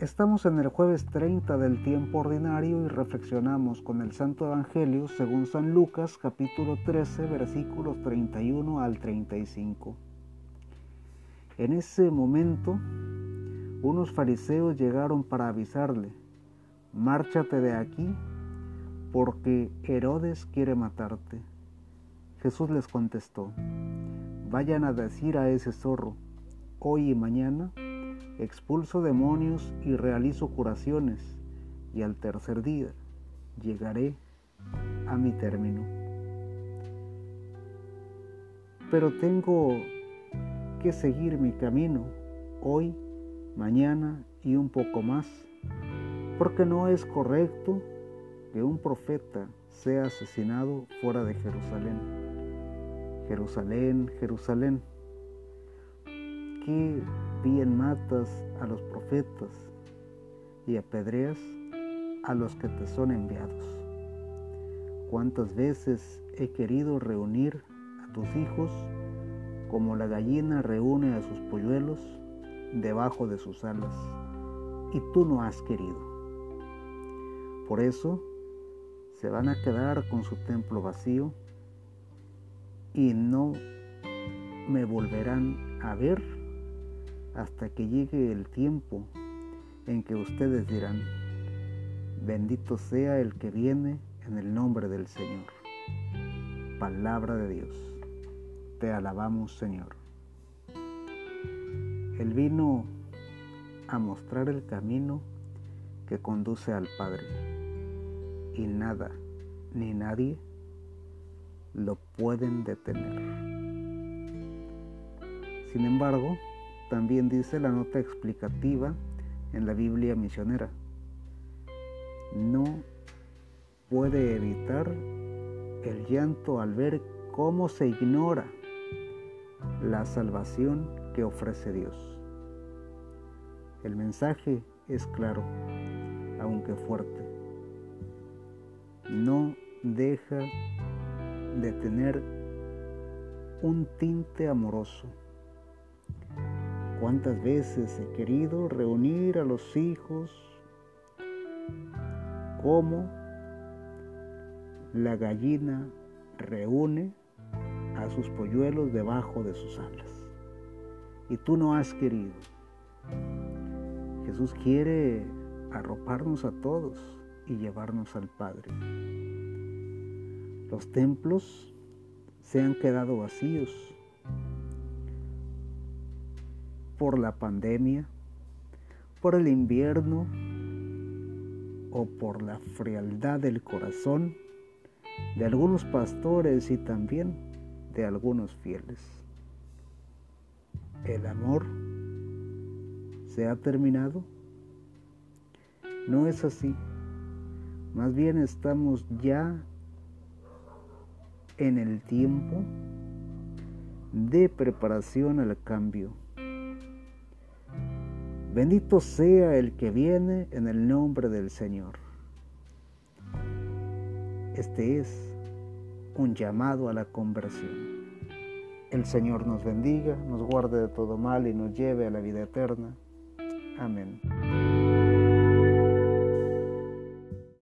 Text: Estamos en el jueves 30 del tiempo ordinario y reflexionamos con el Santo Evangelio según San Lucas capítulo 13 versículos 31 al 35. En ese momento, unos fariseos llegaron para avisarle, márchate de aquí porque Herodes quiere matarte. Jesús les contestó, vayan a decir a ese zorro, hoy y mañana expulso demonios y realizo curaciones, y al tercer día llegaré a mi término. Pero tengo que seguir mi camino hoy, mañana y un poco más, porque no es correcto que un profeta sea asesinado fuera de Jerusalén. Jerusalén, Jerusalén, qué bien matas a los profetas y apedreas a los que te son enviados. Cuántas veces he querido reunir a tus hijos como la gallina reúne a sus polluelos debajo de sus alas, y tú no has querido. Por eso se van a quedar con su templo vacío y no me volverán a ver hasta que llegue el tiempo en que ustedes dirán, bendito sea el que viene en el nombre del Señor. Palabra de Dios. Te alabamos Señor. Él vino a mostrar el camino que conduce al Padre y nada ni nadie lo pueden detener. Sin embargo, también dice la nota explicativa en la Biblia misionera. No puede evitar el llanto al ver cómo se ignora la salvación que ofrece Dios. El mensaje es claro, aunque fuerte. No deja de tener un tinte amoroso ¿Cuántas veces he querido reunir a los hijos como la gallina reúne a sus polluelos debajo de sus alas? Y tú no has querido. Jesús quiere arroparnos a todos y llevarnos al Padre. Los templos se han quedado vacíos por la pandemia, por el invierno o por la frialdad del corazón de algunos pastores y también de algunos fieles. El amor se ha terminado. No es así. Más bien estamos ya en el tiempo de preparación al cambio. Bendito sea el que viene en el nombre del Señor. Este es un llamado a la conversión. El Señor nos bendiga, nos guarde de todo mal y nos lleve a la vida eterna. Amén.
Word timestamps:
Estamos 0.00 0.46
en 0.46 0.58
el 0.58 0.68
jueves 0.68 1.04
30 1.04 1.58
del 1.58 1.82
tiempo 1.82 2.20
ordinario 2.20 2.86
y 2.86 2.88
reflexionamos 2.88 3.82
con 3.82 4.00
el 4.00 4.12
Santo 4.12 4.46
Evangelio 4.46 5.08
según 5.08 5.44
San 5.44 5.74
Lucas 5.74 6.16
capítulo 6.16 6.78
13 6.86 7.26
versículos 7.26 8.00
31 8.00 8.80
al 8.80 8.98
35. 8.98 9.94
En 11.58 11.74
ese 11.74 12.10
momento, 12.10 12.80
unos 13.82 14.10
fariseos 14.10 14.78
llegaron 14.78 15.22
para 15.22 15.48
avisarle, 15.48 16.10
márchate 16.94 17.60
de 17.60 17.74
aquí 17.74 18.16
porque 19.12 19.70
Herodes 19.82 20.46
quiere 20.46 20.74
matarte. 20.74 21.42
Jesús 22.38 22.70
les 22.70 22.88
contestó, 22.88 23.52
vayan 24.48 24.84
a 24.84 24.94
decir 24.94 25.36
a 25.36 25.50
ese 25.50 25.72
zorro, 25.72 26.16
hoy 26.78 27.10
y 27.10 27.14
mañana 27.14 27.70
expulso 28.40 29.02
demonios 29.02 29.72
y 29.84 29.96
realizo 29.96 30.48
curaciones, 30.48 31.38
y 31.92 32.02
al 32.02 32.16
tercer 32.16 32.62
día 32.62 32.92
llegaré 33.60 34.14
a 35.06 35.16
mi 35.16 35.32
término. 35.32 35.82
Pero 38.90 39.12
tengo 39.18 39.76
que 40.82 40.92
seguir 40.92 41.36
mi 41.36 41.52
camino 41.52 42.06
hoy, 42.62 42.94
mañana 43.56 44.24
y 44.42 44.56
un 44.56 44.70
poco 44.70 45.02
más, 45.02 45.26
porque 46.38 46.64
no 46.64 46.88
es 46.88 47.04
correcto 47.04 47.82
que 48.52 48.62
un 48.62 48.78
profeta 48.78 49.48
sea 49.68 50.04
asesinado 50.04 50.86
fuera 51.02 51.24
de 51.24 51.34
Jerusalén. 51.34 51.98
Jerusalén, 53.28 54.10
Jerusalén, 54.18 54.82
qué 56.64 57.00
bien 57.42 57.76
matas 57.76 58.28
a 58.60 58.66
los 58.66 58.82
profetas 58.82 59.50
y 60.66 60.76
apedreas 60.76 61.38
a 62.24 62.34
los 62.34 62.54
que 62.56 62.68
te 62.68 62.86
son 62.86 63.10
enviados. 63.10 63.64
Cuántas 65.10 65.54
veces 65.54 66.22
he 66.36 66.50
querido 66.52 66.98
reunir 66.98 67.62
a 68.04 68.12
tus 68.12 68.26
hijos 68.36 68.70
como 69.70 69.96
la 69.96 70.06
gallina 70.06 70.62
reúne 70.62 71.14
a 71.14 71.22
sus 71.22 71.40
polluelos 71.50 72.00
debajo 72.74 73.26
de 73.26 73.38
sus 73.38 73.64
alas, 73.64 73.96
y 74.92 75.00
tú 75.12 75.24
no 75.24 75.42
has 75.42 75.60
querido. 75.62 75.98
Por 77.68 77.80
eso 77.80 78.20
se 79.14 79.28
van 79.28 79.48
a 79.48 79.60
quedar 79.62 80.08
con 80.08 80.24
su 80.24 80.36
templo 80.36 80.82
vacío 80.82 81.32
y 82.94 83.14
no 83.14 83.52
me 84.68 84.84
volverán 84.84 85.78
a 85.82 85.94
ver 85.94 86.39
hasta 87.34 87.68
que 87.68 87.88
llegue 87.88 88.32
el 88.32 88.46
tiempo 88.46 89.04
en 89.86 90.02
que 90.02 90.14
ustedes 90.14 90.66
dirán, 90.66 91.00
bendito 92.24 92.78
sea 92.78 93.18
el 93.20 93.34
que 93.34 93.50
viene 93.50 93.98
en 94.26 94.38
el 94.38 94.52
nombre 94.52 94.88
del 94.88 95.06
Señor. 95.06 95.46
Palabra 96.78 97.36
de 97.36 97.48
Dios. 97.48 97.76
Te 98.78 98.92
alabamos 98.92 99.56
Señor. 99.56 99.96
Él 102.18 102.32
vino 102.34 102.84
a 103.88 103.98
mostrar 103.98 104.48
el 104.48 104.64
camino 104.66 105.20
que 106.06 106.18
conduce 106.18 106.72
al 106.72 106.88
Padre 106.98 107.22
y 108.54 108.66
nada 108.66 109.10
ni 109.72 109.94
nadie 109.94 110.36
lo 111.72 111.96
pueden 112.16 112.64
detener. 112.64 113.20
Sin 115.72 115.86
embargo, 115.86 116.36
también 116.90 117.28
dice 117.28 117.60
la 117.60 117.70
nota 117.70 118.00
explicativa 118.00 118.92
en 119.52 119.64
la 119.64 119.72
Biblia 119.72 120.14
misionera. 120.16 120.68
No 122.34 122.64
puede 123.88 124.34
evitar 124.36 124.88
el 124.88 126.06
llanto 126.08 126.60
al 126.60 126.74
ver 126.74 127.00
cómo 127.32 127.68
se 127.68 127.86
ignora 127.86 128.44
la 129.82 130.04
salvación 130.04 130.90
que 131.14 131.24
ofrece 131.24 131.72
Dios. 131.72 132.18
El 133.84 133.96
mensaje 133.96 134.62
es 134.88 135.06
claro, 135.06 135.42
aunque 136.40 136.74
fuerte. 136.74 137.24
No 139.08 139.54
deja 139.82 140.40
de 141.60 141.72
tener 141.80 142.20
un 143.62 143.86
tinte 143.98 144.48
amoroso 144.48 145.06
¿Cuántas 147.00 147.42
veces 147.42 147.98
he 147.98 148.12
querido 148.14 148.68
reunir 148.68 149.38
a 149.38 149.44
los 149.44 149.74
hijos 149.74 150.30
como 152.62 153.10
la 154.92 155.16
gallina 155.16 155.88
reúne 156.36 157.14
a 157.96 158.06
sus 158.10 158.28
polluelos 158.28 158.92
debajo 158.92 159.42
de 159.42 159.54
sus 159.54 159.78
alas? 159.78 160.26
Y 161.30 161.38
tú 161.38 161.56
no 161.56 161.74
has 161.74 161.94
querido. 161.94 162.34
Jesús 164.26 164.52
quiere 164.62 165.24
arroparnos 165.72 166.44
a 166.44 166.52
todos 166.60 166.98
y 167.46 167.56
llevarnos 167.56 168.14
al 168.14 168.28
Padre. 168.28 168.70
Los 170.70 170.92
templos 170.92 171.72
se 172.42 172.60
han 172.60 172.74
quedado 172.74 173.16
vacíos 173.16 173.89
por 177.00 177.18
la 177.18 177.32
pandemia, 177.32 178.04
por 179.22 179.34
el 179.34 179.48
invierno 179.48 180.26
o 181.92 182.04
por 182.04 182.42
la 182.42 182.58
frialdad 182.74 183.40
del 183.40 183.62
corazón 183.62 184.34
de 185.34 185.46
algunos 185.46 185.86
pastores 185.86 186.70
y 186.70 186.76
también 186.76 187.32
de 187.94 188.04
algunos 188.04 188.54
fieles. 188.56 188.98
El 191.06 191.24
amor 191.24 191.64
se 193.28 193.48
ha 193.48 193.56
terminado. 193.56 194.22
No 196.06 196.26
es 196.26 196.44
así. 196.44 196.74
Más 197.94 198.14
bien 198.14 198.36
estamos 198.36 199.06
ya 199.22 199.56
en 201.56 201.78
el 201.78 202.02
tiempo 202.02 202.62
de 204.12 204.50
preparación 204.50 205.40
al 205.40 205.56
cambio. 205.64 206.10
Bendito 208.52 209.00
sea 209.00 209.56
el 209.56 209.72
que 209.72 209.90
viene 209.90 210.48
en 210.50 210.66
el 210.66 210.88
nombre 210.88 211.28
del 211.28 211.50
Señor. 211.50 211.98
Este 214.56 214.98
es 214.98 215.32
un 216.16 216.34
llamado 216.34 216.88
a 216.88 216.92
la 216.92 217.04
conversión. 217.04 218.00
El 218.90 219.04
Señor 219.04 219.46
nos 219.46 219.64
bendiga, 219.64 220.16
nos 220.28 220.42
guarde 220.42 220.80
de 220.80 220.88
todo 220.88 221.16
mal 221.16 221.46
y 221.46 221.54
nos 221.54 221.74
lleve 221.74 222.08
a 222.08 222.10
la 222.10 222.20
vida 222.20 222.42
eterna. 222.42 222.92
Amén. 223.78 224.20